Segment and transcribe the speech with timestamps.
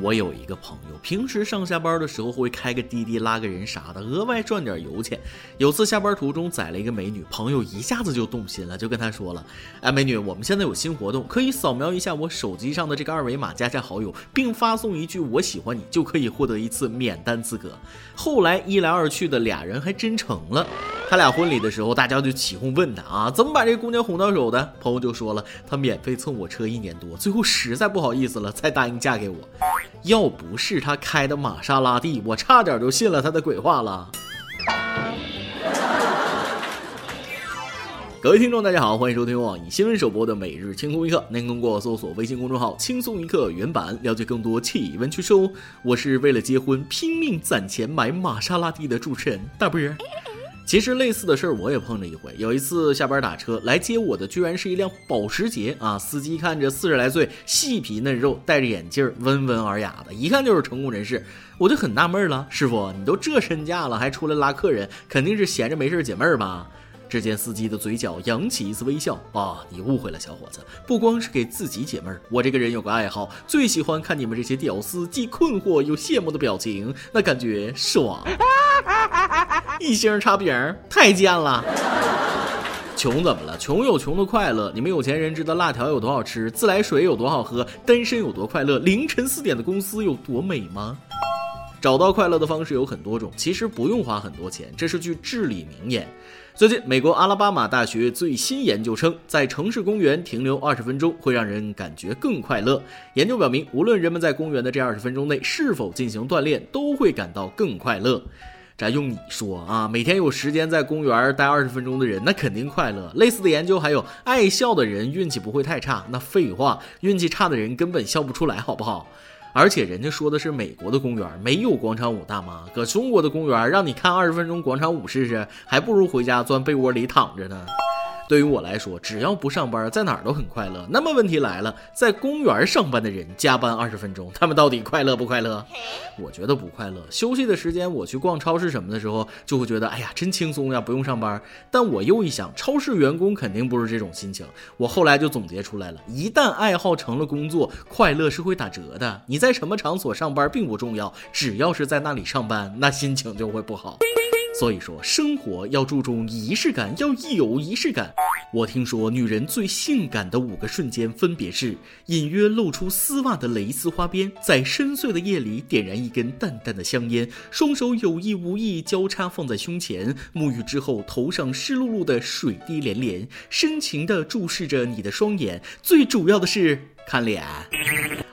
[0.00, 5.18] 我有一个朋友，平时上下班的时候会开个滴滴拉个人啥的，额外赚点油钱。
[5.56, 9.44] 有次下班途中宰了一个美女，朋友一下子就动心了，就跟他说了
[9.82, 17.72] ：“哎，美女，我们现在有新活动，可以扫描一下我手机上的这个二维码，加加好友，并发送一句我喜欢你，就可以获得一次免单资格。”
[18.14, 20.66] 后来一来二去的，俩人还真成了。
[21.10, 24.74] 他俩婚礼的时候，大家就起哄问他啊，怎么把这姑娘哄到手的？
[24.80, 29.36] 朋友就说了，他免费蹭我车一年多，最后实在不好意思了，才答应嫁给我。
[30.08, 34.10] 要不是他开的玛莎拉蒂，我差点就信了他的鬼话了。
[38.22, 41.22] 各位听众，大家好，欢迎收听网易新闻首播的每日轻松一刻。
[41.28, 45.50] 您通过搜索微信公众号“轻松一刻”原版了解更多气温趋势哦。
[45.82, 49.94] 我是为了结婚拼命攒钱买玛莎拉蒂的主持人大波儿。
[50.68, 52.30] 其实类似的事儿我也碰着一回。
[52.36, 55.98] 有一次下班打车来接我的，居然是一辆保时捷啊！
[55.98, 61.24] 司机看着四十来岁，细皮嫩肉，戴着眼镜，温文尔雅的，一看就是成功人士。
[61.56, 66.68] 我就很纳闷了，师傅，你都这身价了，还出来拉客人，肯定是闲着没事解闷儿吧？
[67.08, 69.64] 只见司机的嘴角扬起一丝微笑啊！
[69.70, 78.22] 你误会了，小伙子，不光是给自己解闷儿，我这个人有个爱好，最喜欢看你们这些屌丝既困惑又羡慕的表情，那感觉爽。
[79.80, 80.52] 一星差评
[80.90, 81.64] 太贱了。
[82.96, 83.56] 穷怎么了？
[83.58, 84.72] 穷有穷的快乐。
[84.74, 90.98] 你们有钱人知道辣条有多好吃，自来水有多好喝，单身有多快乐，凌晨四点的公司有多美吗？
[91.80, 96.08] 找到快乐的方式有很多种，其实不用花很多钱，这是句至理名言。
[96.56, 102.82] 最近，美国阿拉巴马大学最新研究称，在城市公园停留二十分钟会让人感觉更快乐。
[103.14, 108.20] 研究表明，无论人们在公园的这二十分钟内是否进行锻炼，都会感到更快乐。
[108.78, 113.10] 咱用你说啊，每天有时间在公园待二十分钟的人，那肯定快乐。
[113.16, 116.04] 类似的研究还有，爱笑的人运气不会太差。
[116.10, 119.08] 那废话，运气差的人根本笑不出来，好不好？
[119.52, 122.66] 而且人家说的是美国的公园，没有广场舞大妈。
[122.72, 127.66] 搁中国的公园，让你看二十分钟广场舞试试，还不如回家钻被窝里躺着呢。
[128.28, 130.86] 对于我来说，只要不上班，在哪儿都很快乐。
[130.90, 135.64] 那么问题来了，在公园上班的人加班二十分钟，他们到底快乐不快乐？
[136.18, 137.02] 我觉得不快乐。
[137.10, 141.40] 休息的时间，我去逛超市什么的时候，就会觉得，哎呀，真轻松呀，不用上班。
[141.70, 144.46] 但我又一想，超市员工肯定不是这种心情。
[144.76, 149.22] 我后来就总结出来了：一旦爱好成了工作，快乐是会打折的。
[149.26, 153.98] 你在什么场所上班并不重要，只要是在那里上班，那心情就会不好。
[154.58, 158.12] 所以说，生活要注重仪式感，要有仪式感。
[158.52, 161.76] 我听说，女人最性感的五个瞬间分别是：
[162.06, 175.62] 隐约露出丝袜的蕾丝花边，在深邃的夜里点燃一根淡淡的香烟，双手有意无意交叉放在胸前，沐浴之后头上湿漉漉的水滴连连，深情地注视着你的双眼。
[175.82, 177.44] 最主要的是看脸。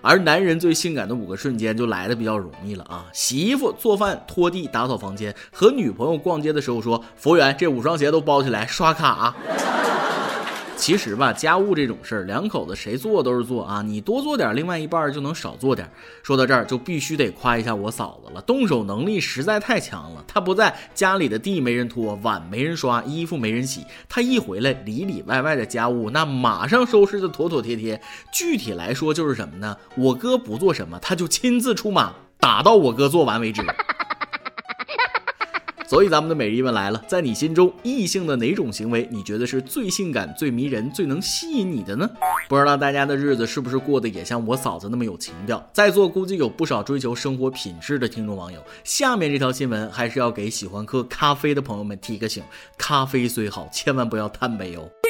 [0.05, 3.07] 而男人最性感的五个瞬间就来的比较容易了啊！
[3.11, 9.33] 洗衣服、做饭、拖地、打扫房间，和女朋友逛街的时候说：“服务员，这五双鞋都包起来，刷卡。”
[10.77, 13.81] 其实吧，家务这种事儿，两口子谁做都是做啊。
[13.81, 15.89] 你多做点，另外一半就能少做点。
[16.21, 20.23] 说到这儿，就必须得夸一下我嫂子了，动手能力实在太强了。
[20.27, 27.99] 她不在家里的地没人拖，碗没人刷，衣服没人洗，她一回来，里里外外的家务那马上收拾的妥妥帖帖。
[28.31, 29.75] 具体来说就是什么呢？
[29.95, 33.63] 我哥不做什么，她就亲自出马，打到我哥做完为止。
[35.95, 42.09] 所以咱们的每日一问来了，在你心中，异性的哪种行为你觉得是最性感、最迷人、最能吸引你的呢？
[42.49, 45.65] 不知道大家的日子是不是过得也像我嫂子那么有情调？
[45.71, 48.59] 在座估计有不少追求生活品质的听众网友。
[48.83, 52.43] 下面这条新闻还是要给喜欢喝咖啡的朋友们提个醒：
[52.77, 55.04] 咖啡虽好，千万不要贪杯哦。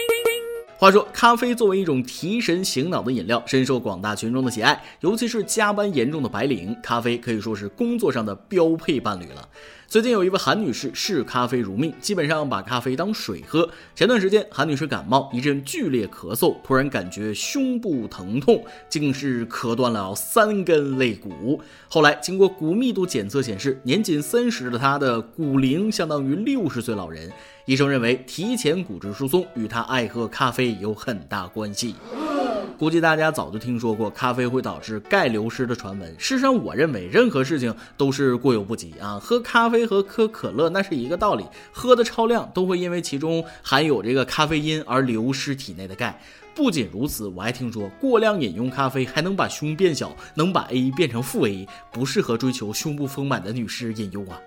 [0.86, 9.50] 话说，咖啡作为一种提神醒脑的饮料，深受广大群众的喜爱，尤其是加班严重的白领，咖啡可以说是工作上的标配伴侣了。
[9.88, 13.68] 最近有一位韩女士视咖啡如命，基本上把咖啡当水喝。
[13.96, 21.60] 前段时间，韩女士感冒，一阵剧烈咳嗽，突然感觉胸部疼痛，竟是咳断了三根肋骨。
[21.90, 27.32] 后来经过骨密度检测显示，年仅三十的她的骨龄相当于六十岁老人。
[27.66, 31.96] 医生认为，提前骨质疏松与他爱喝咖啡有很大关系。
[32.78, 36.14] 估计大家早就听说过咖啡会导致钙流失的传闻。
[36.20, 39.18] 事实上，我认为任何事情都是过犹不及啊。
[39.20, 46.20] 喝咖啡和喝可乐那是一个道理，喝的超量都会因为其中含有这个咖啡因而流失体内的钙。
[46.54, 54.40] 不仅如此，我还听说过量饮用咖啡还能把胸变小，能把 A 变成负 A，不适合追求胸部丰满的女士饮用啊。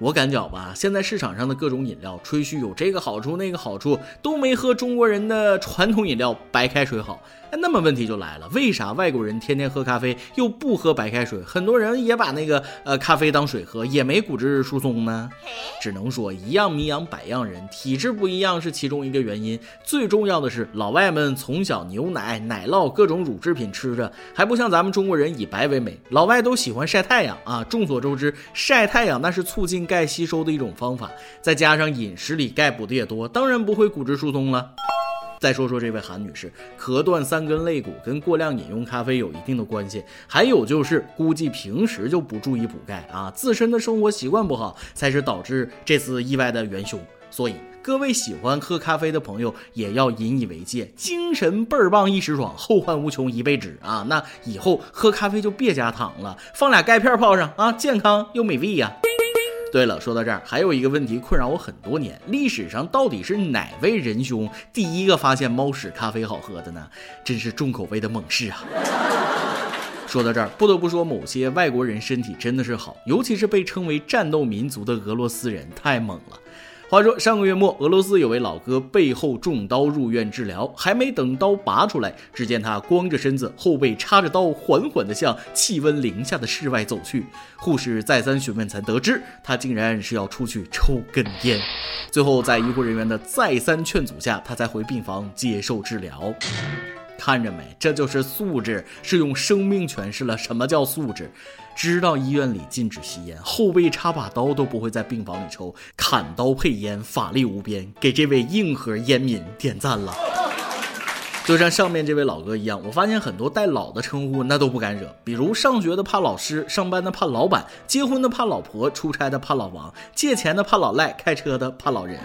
[0.00, 7.20] 我感觉吧，现在市场上的各种饮料，吹嘘有这个好处那个好处，都没喝中国人的传统饮料白开水好。
[7.50, 11.42] 哎，那么问题就来了，为啥外国人天天喝咖啡又不喝白开水？
[11.42, 15.30] 很多人也把那个呃咖啡当水喝，也没骨质疏松呢？
[15.80, 19.58] 只能说一样米养百样人，体质不一样是其中一个原因。
[19.82, 25.98] 最重要的是，老外们从小牛奶、奶酪各种乳制品吃着，还不像咱们中国人以白为美。
[26.10, 27.64] 老外都喜欢晒太阳啊！
[27.64, 31.10] 众所周知，晒太阳那是促进钙吸收的一种方法，
[31.40, 34.74] 再加上饮食里钙补的也多，当然不会骨质疏松了。
[35.38, 47.00] 再说说这位韩女士，咳断三根肋骨跟过量饮用咖啡有一定的关系，还有就是估计平时就不注意补钙啊，自身的生活习惯不好，才是导致这次意外的元凶。
[47.30, 54.04] 所以各位喜欢喝咖啡的朋友也要引以为戒，精神倍儿棒一时爽，后患无穷一辈子啊！
[54.08, 58.90] 那以后喝咖啡就别加糖了，放俩钙片泡上啊，健康又美味呀。
[59.70, 66.88] 对了，说到这儿，还有一个问题困扰我很多年：历史上到底是哪位仁兄第一个发现猫屎咖啡好喝的呢？
[67.22, 68.64] 真是重口味的猛士啊！
[70.06, 76.38] 说到这儿，不得不说，某些外国人身体真的是好，尤其是被称为战斗民族的俄罗斯人，太猛了。
[76.90, 87.26] 话说上个月末，俄罗斯有位老哥背后中刀入院治疗，还没等刀拔出来，只见他光着身子，后背插着刀，缓缓地向气温零下的室外走去。
[87.58, 91.60] 护士再三询问，才得知他竟然是要出去抽根烟。
[92.10, 96.32] 最后在医护人员的再三劝阻下，他才回病房接受治疗。
[97.18, 101.30] 看着没，这就是素质，是用生命诠释了什么叫素质。
[101.76, 110.14] 知道医院里禁止吸烟，后背插把刀都不会在病房里抽，砍刀配烟，法力无边，给这位硬核烟民点赞了。
[111.44, 122.20] 就像上面这位老哥一样，我发现很多带“老”的称呼那都不敢惹，比如上学的怕老师，上班的怕老板，结婚的怕老婆，出差的怕老王，借钱的怕老赖，开车的怕老人。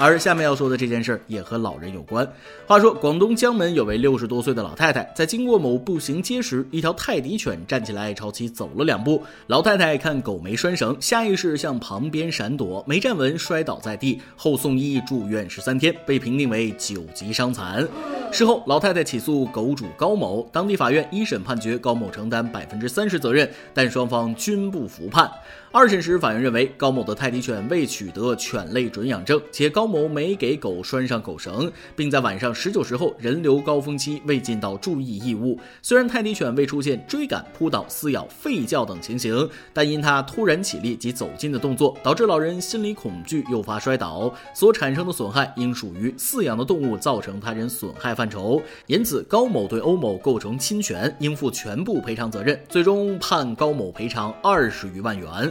[0.00, 2.26] 而下面要说的这件事儿也和老人有关。
[2.66, 9.22] 话说，广东江门有位六十多岁的老太太，在经过某步行街时，一条泰迪犬站起来朝其走了两步。
[9.48, 17.86] 老太太看狗没拴绳，下意识向旁边闪躲，没站稳摔倒在地，后送医住院十三天，被评定为九级伤残。
[18.32, 25.30] 事后，老太太起诉狗主高某，当地法院一审判决高某承担百分之三十责任，但双方均不服判。
[25.72, 35.58] 二审时，法院认为高某的泰迪犬未取得犬类准养证，且高某没给狗拴上狗绳，并在晚上十九时后人流高峰期未尽到注意义务。
[35.80, 48.60] 虽然泰迪犬未出现追赶、扑倒、撕咬、吠叫等情形，但因它突然起立及走近的动作，导致老人心理恐惧，诱发摔倒，所产生的损害应属于饲养的动物造成他人损害范畴。
[48.86, 52.60] 因此，高某对欧某构成侵权，应负全部赔偿责任。
[52.68, 55.50] 最终判高某赔偿二十余万元。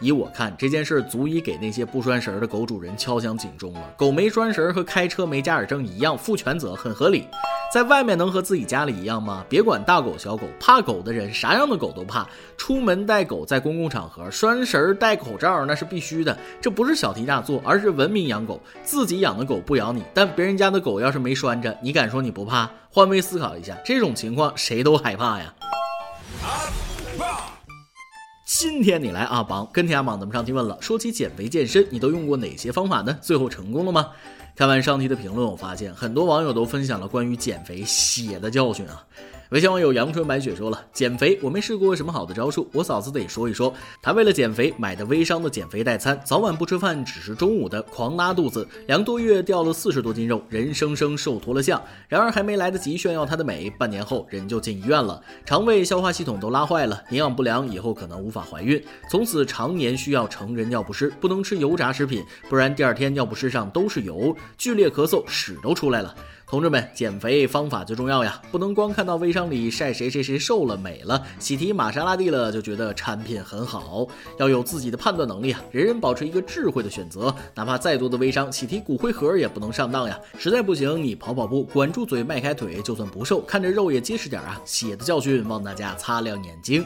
[0.00, 3.94] 以我看，这件事足以给那些不拴绳儿的狗主人敲响警钟了。
[3.98, 7.26] 狗没拴绳和开车没驾驶证一样，负全责很合理。
[7.72, 9.44] 在外面能和自己家里一样吗？
[9.48, 12.26] 别管大狗小狗，怕狗的人啥样的狗都怕。
[12.56, 16.36] 出门带狗，在公共场合拴绳儿戴口罩那是必须的。
[16.60, 18.60] 这不是小题大做，而是文明养狗。
[18.82, 22.68] 自己养的狗不咬你，但别人家的狗要是没拴着，你敢说你不怕？
[22.90, 25.54] 换位思考一下，这种情况谁都害怕呀。
[28.52, 33.16] 今天你来阿榜跟天阿榜咱们上期问了，说起减肥健身，你都用过哪些方法呢？
[33.22, 34.08] 最后成功了吗？
[34.56, 39.06] 看完上期的评论，我发现很多网友都分享了关于减肥血的教训啊。
[39.50, 43.74] 微信网友阳春白雪说了：“减肥我没试过什么好的招数，我嫂子得说一说。
[44.00, 51.82] 她为了减肥买的微商的减肥代餐，早晚不吃饭，只吃中午的，狂拉肚子，两个多月掉了四十多斤肉，人生生瘦脱了相。
[52.06, 58.80] 然而还没来得及炫耀她的美，半年后人就进医院了，肠胃、消化系统都拉坏了，营养不良，以后可能无法怀孕，
[59.10, 66.14] 从此常年需要成人尿不湿，不能吃油炸食品，不然第二天尿不湿上都是油，剧烈咳嗽，屎都出来了。”
[66.50, 74.04] 同志们，减肥方法最重要呀，不能光看到微商里晒谁谁谁瘦了美了，喜提玛莎拉蒂了就觉得产品很好，
[74.36, 75.62] 要有自己的判断能力啊！
[75.70, 80.18] 人人保持一个智慧的选择，哪怕再多的微商喜提骨灰盒也不能上当呀！
[80.40, 84.60] 实在不行，你跑跑步，管住嘴，迈开腿，就算不瘦，看着肉也结实点啊！
[84.64, 86.84] 血的教训，望大家擦亮眼睛。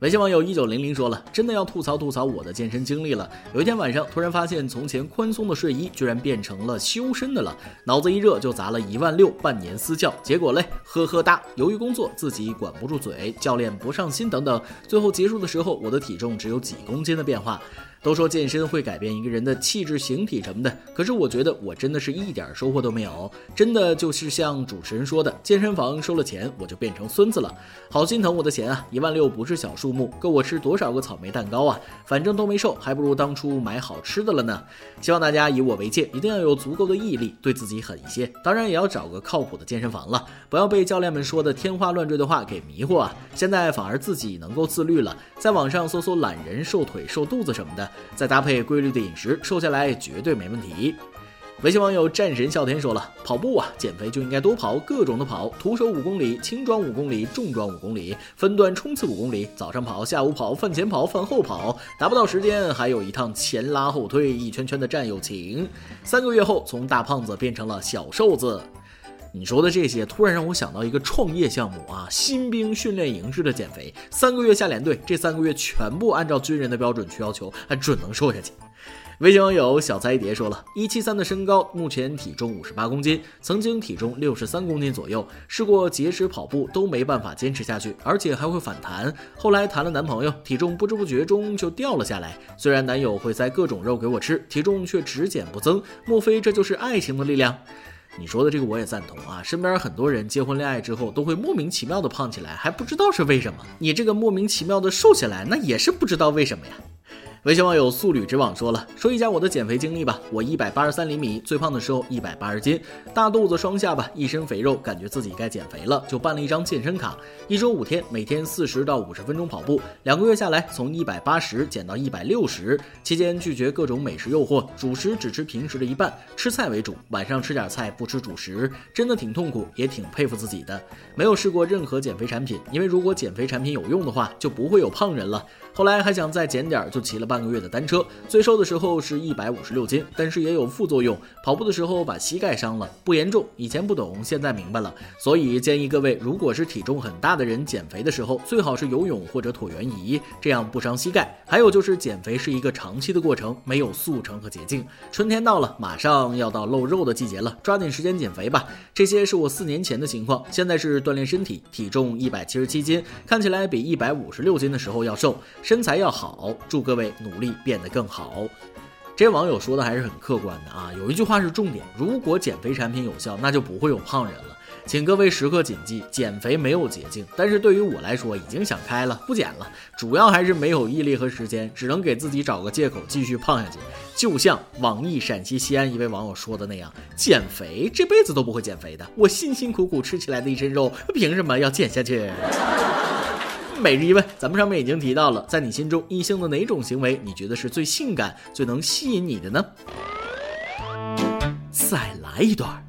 [0.00, 3.28] 微信网友一九零零说了，真的要吐槽吐槽我的健身经历了。
[3.52, 11.42] 有一天晚上，突然发现从前宽松的睡衣居然变成了修身的了，脑子一热就砸了一万六，半年私教，结果嘞，呵呵哒。
[11.56, 17.60] 由于工作自己管不住嘴，教练不上心等等，最后结束的时候，我的体重只有几公斤的变化。
[18.02, 23.30] 都说健身会改变一个人的气质、形体什么的，可是我觉得我真的是一点收获都没有。
[23.54, 27.52] 真的就是像主持人说的，健身房收了钱，我就变成孙子了。
[27.90, 28.86] 好心疼我的钱啊！
[28.90, 31.80] 一万六不是小数目，够我吃多少个草莓蛋糕啊！
[32.06, 34.62] 反正都没瘦，还不如当初买好吃的了呢。
[35.00, 38.30] 希望大家以我为戒，一定要有足够的毅力，对自己狠一些。
[38.44, 43.16] 当然也要找个靠谱的健身房了，不要被教练们说的天花乱坠的话给迷惑啊！
[43.34, 47.87] 现在反而自己能够自律了，在网上搜搜懒人瘦腿、瘦肚子什么的。
[48.14, 50.94] 再搭配规律的饮食，瘦下来绝对没问题。
[51.62, 65.68] 微信网友战神笑天说了：“跑步啊，减肥就应该多跑，各种的跑，徒手五公里，轻装五公里，重装五公里，分段冲刺五公里，早上跑，下午跑，饭前跑，饭后跑，达不到时间还有一趟前拉后推一圈圈的战友情。
[66.04, 68.62] 三个月后，从大胖子变成了小瘦子。”
[69.32, 78.52] 你说的这些，突然让我想到一个创业项目啊，新兵训练营式的减肥，三个月下连队，这三个月全部按照军人的标准去要求，还准能瘦下去。
[79.18, 89.12] 微信网友小菜一碟说了，一七三的身高，目前体重五十八公斤，曾经体重六十三公斤左右，试过节食跑步都没办法坚持下去，而且还会反弹。
[89.36, 92.38] 后来谈了男朋友，体重不知不觉中就掉了下来。
[92.56, 95.82] 虽然男友会塞各种肉给我吃，体重却只减不增。
[96.06, 97.58] 莫非这就是爱情的力量？
[98.18, 103.64] 你说的这个我也赞同啊，身边很多人结婚恋爱之后都会莫名其妙的胖起来，还不知道是为什么。
[103.78, 106.72] 你这个莫名其妙的瘦下来，那也是不知道为什么呀。
[107.44, 110.18] 微信网友素履之网说了，说一下我的减肥经历吧。
[110.32, 112.80] 我一百八十三厘米，最胖的时候一百八十斤，
[113.14, 117.16] 大肚子双下巴，一身肥肉，感觉自己该减肥了，就办了一张健身卡，
[117.46, 122.78] 一周五天，每天四十到五十分钟跑步，两个月下来，从一百八十减到一百六十。
[123.04, 130.80] 期间拒绝各种美食诱惑，主食只吃平时的一半，吃菜为主，晚上吃点菜，不吃主食，真的挺痛苦，也挺佩服自己的。
[131.14, 135.46] 没有试过任何减肥产品，因为如果减肥产品有用的话，就不会有胖人了。
[135.72, 144.92] 后来还想再减点，就骑了半半个月的单车，最瘦的时候是一百五十六斤，但是也有副作用，跑步的时候把膝盖伤了，不严重，以前不懂，现在明白了。
[145.20, 151.32] 所以建议各位，如果是体重很大的人减肥的时候，最好是游泳或者椭圆仪，这样不伤膝盖。
[151.46, 154.84] 还有就是减肥是一个长期的过程，没有速成和捷径。
[155.12, 158.66] 春天到了，马上要到露肉的季节了，抓紧时间减肥吧。
[158.92, 165.36] 这些是我四年前的情况，现在是锻炼身体，体重一百七十七斤，看起来比一百五十六斤的时候要瘦。
[165.62, 168.46] 身材要好，祝各位努力变得更好。
[169.16, 174.56] 这网友说的还是很客观的啊，有一句话是重点：如果减肥产品有效，那就不会有胖人了。
[174.86, 179.70] 请各位时刻谨记，减肥没有捷径，但是对于我来说已经想开了，不减了。
[179.98, 183.78] 主要还是没有毅力和时间，只能给自己找个借口继续胖下去。
[184.16, 192.30] 就像网易陕西西安一位网友说的那样，减肥这辈子都不会减肥的，我辛辛苦苦吃起来的一身肉，凭什么要减下去？
[193.80, 199.64] 每日一问，咱们上面已经提到了，在你心中，异性的哪种行为你觉得是最性感、最能吸引你的呢？
[201.70, 202.84] 再来一段。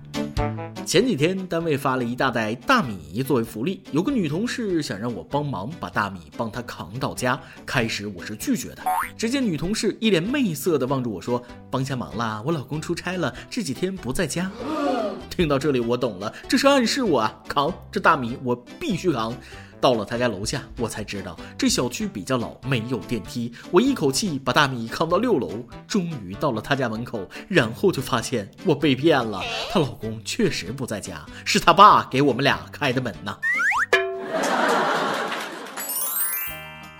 [0.85, 7.39] 前几天单位发了一大袋大米作为福利，有个女同事想让我帮忙把大米帮她扛到家。
[7.65, 8.81] 开始我是拒绝的，
[9.15, 14.51] 只见女同事一脸媚色的望着我说：“帮下忙啦，我老公出差了，这几天不在家。”
[15.29, 19.31] 听到这里我懂了，这是暗示我啊，扛这大米我必须扛。
[19.81, 23.53] 到了他家楼下，我才知道这小区比较老，没有电梯。
[23.71, 25.49] 我一口气把大米扛到六楼，
[25.87, 29.41] 终于到了他家门口，然后就发现我被骗了。
[29.71, 33.37] 她老公确实不在家，是他爸给我们俩开的门呐。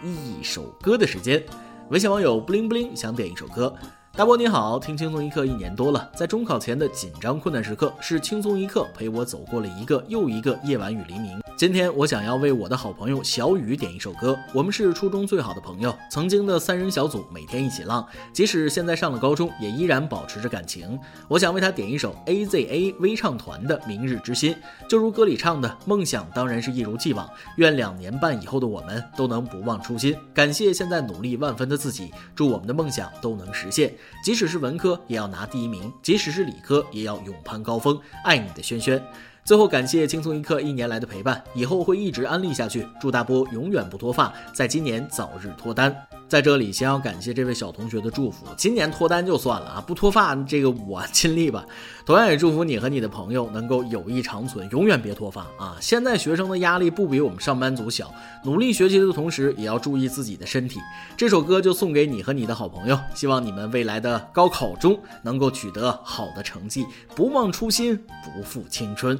[0.01, 1.43] 一首歌的时间，
[1.89, 3.75] 微信网友布灵布灵想点一首歌。
[4.13, 11.39] 大波你好，听轻松一刻一年多了，在中考前的紧张困难时刻，是轻松一刻陪我走过了一个又一个夜晚与黎明。
[11.59, 14.39] 今天我想要为我的好朋友小雨点一首歌。
[14.53, 20.97] 我们是初中最好的朋友，曾经的三人小组，每天一起浪，即使现在上了高中，也依然保持着感情。
[21.27, 24.53] 我想为他点一首 A Z A 微唱团的《明日之心》，
[24.87, 27.29] 就如歌里唱的，梦想当然是一如既往。
[27.57, 30.15] 愿两年半以后的我们都能不忘初心。
[30.33, 33.93] 感谢现在努力万分的自己，祝我们的梦想都能实现。
[34.23, 37.99] 即使是文科也要拿第一名，即使是理科也要勇攀高峰。
[38.23, 39.03] 爱你的轩轩。
[39.49, 42.87] 最后感谢轻松一刻一年来的陪伴，以后会一直安利下去。
[43.01, 45.91] 祝大波永远不脱发，在今年早日脱单。
[46.27, 51.65] 在这里先要感谢这位小同学的祝福，今年脱单就算了啊，不脱发这个我尽力吧。
[52.05, 55.75] 同样也祝福你和你的朋友能够友谊长存，永远别脱发啊！
[55.81, 58.13] 现在学生的压力不比我们上班族小，
[58.43, 60.79] 努力学习的同时也要注意自己的身体。
[61.17, 69.19] 这首歌就送给你和你的好朋友，希望你们未来的高考中能够取得好的成绩，不忘初心，不负青春。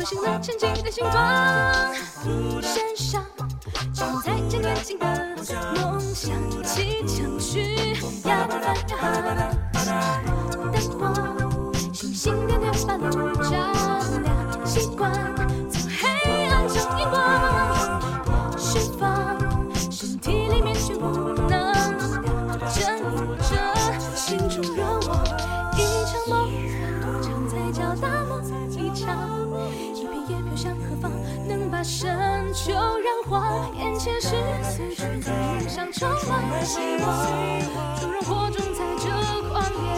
[0.00, 1.92] 唤醒了沉寂的星光。
[2.62, 3.22] 身上
[3.92, 5.06] 承载着年轻的
[5.74, 6.32] 梦想，
[6.64, 7.92] 启程去
[8.24, 8.96] 亚特兰大。
[10.72, 11.14] 灯光，
[11.92, 13.50] 星星点点把路照
[14.22, 15.12] 亮，习惯
[15.70, 19.36] 从黑暗中荧光，释放
[31.82, 34.28] 深秋染花，眼前是
[34.62, 37.06] 随处的梦想，充满希望。
[37.98, 39.08] 就让火种在这
[39.48, 39.88] 旷野，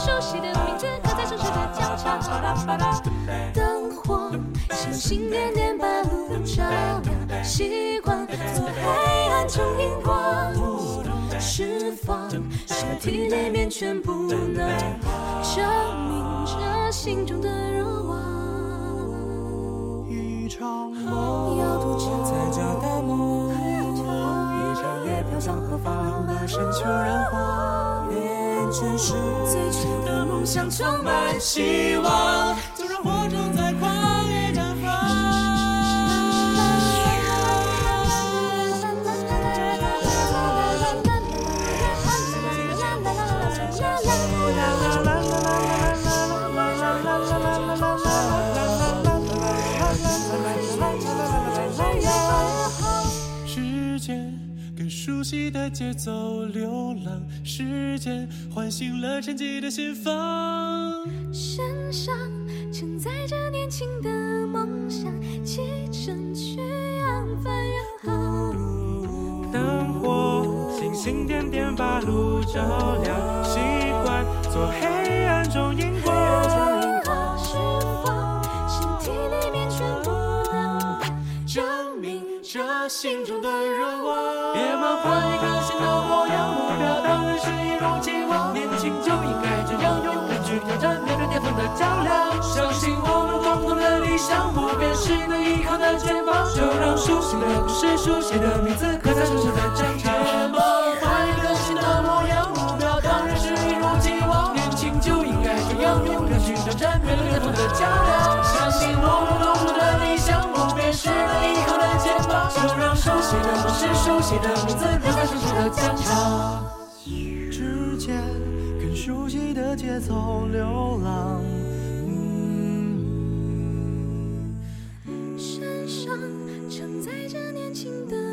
[0.00, 2.18] 熟悉的名字刻在城市的交叉，
[3.52, 4.32] 灯火
[4.70, 6.62] 星星点点把路照
[7.28, 10.10] 亮，习惯从黑暗中荧光
[11.38, 12.30] 释放，
[12.66, 14.78] 身体里面全部燃
[15.42, 15.62] 证，
[16.08, 18.18] 明着心中的热望。
[20.08, 22.06] 一场梦，要多久
[23.02, 23.52] 梦一
[24.80, 25.04] 场？
[25.04, 26.24] 夜飘向何方？
[26.26, 27.89] 冷的深秋染黄。
[28.70, 29.14] 眼前是
[29.50, 32.56] 最初的梦想，充满希望。
[32.72, 35.10] 就让火种在旷野绽放。
[53.44, 54.32] 时间
[54.78, 57.20] 更熟悉的节奏，流浪
[57.60, 60.12] 时间唤醒了沉寂的心房。
[61.32, 62.14] 身上。
[62.72, 64.08] 承载着年轻的
[64.46, 65.12] 梦想，
[65.44, 66.56] 启程去
[67.00, 69.50] 扬帆远航。
[69.52, 73.58] 灯火，星星点点把路照亮，习
[74.04, 76.14] 惯做黑暗中荧光。
[77.36, 77.56] 释
[78.04, 80.10] 放身体里面全部
[80.50, 81.02] 的
[81.44, 84.39] 证明着心中的热望。
[85.02, 92.42] 换一个新的模样，目标当然是一如既往，年轻就应该这样，勇敢去挑战，面对巅峰的较量。
[92.42, 100.12] 相信我们共同的理想不变是能依靠的肩膀，就让熟悉的故事、熟悉的名字刻在深深的战场。
[101.00, 104.52] 换一个新的模样，目标当然是一如既往。
[104.54, 108.19] 年轻就应该这样，勇敢去挑战，面对巅峰的较量。
[114.20, 116.62] 熟悉的名字刻在熟悉的战场。
[117.50, 118.22] 之间
[118.78, 121.42] 跟熟悉的节奏，流浪。
[125.38, 126.14] 身上
[126.68, 128.29] 承载着年轻的。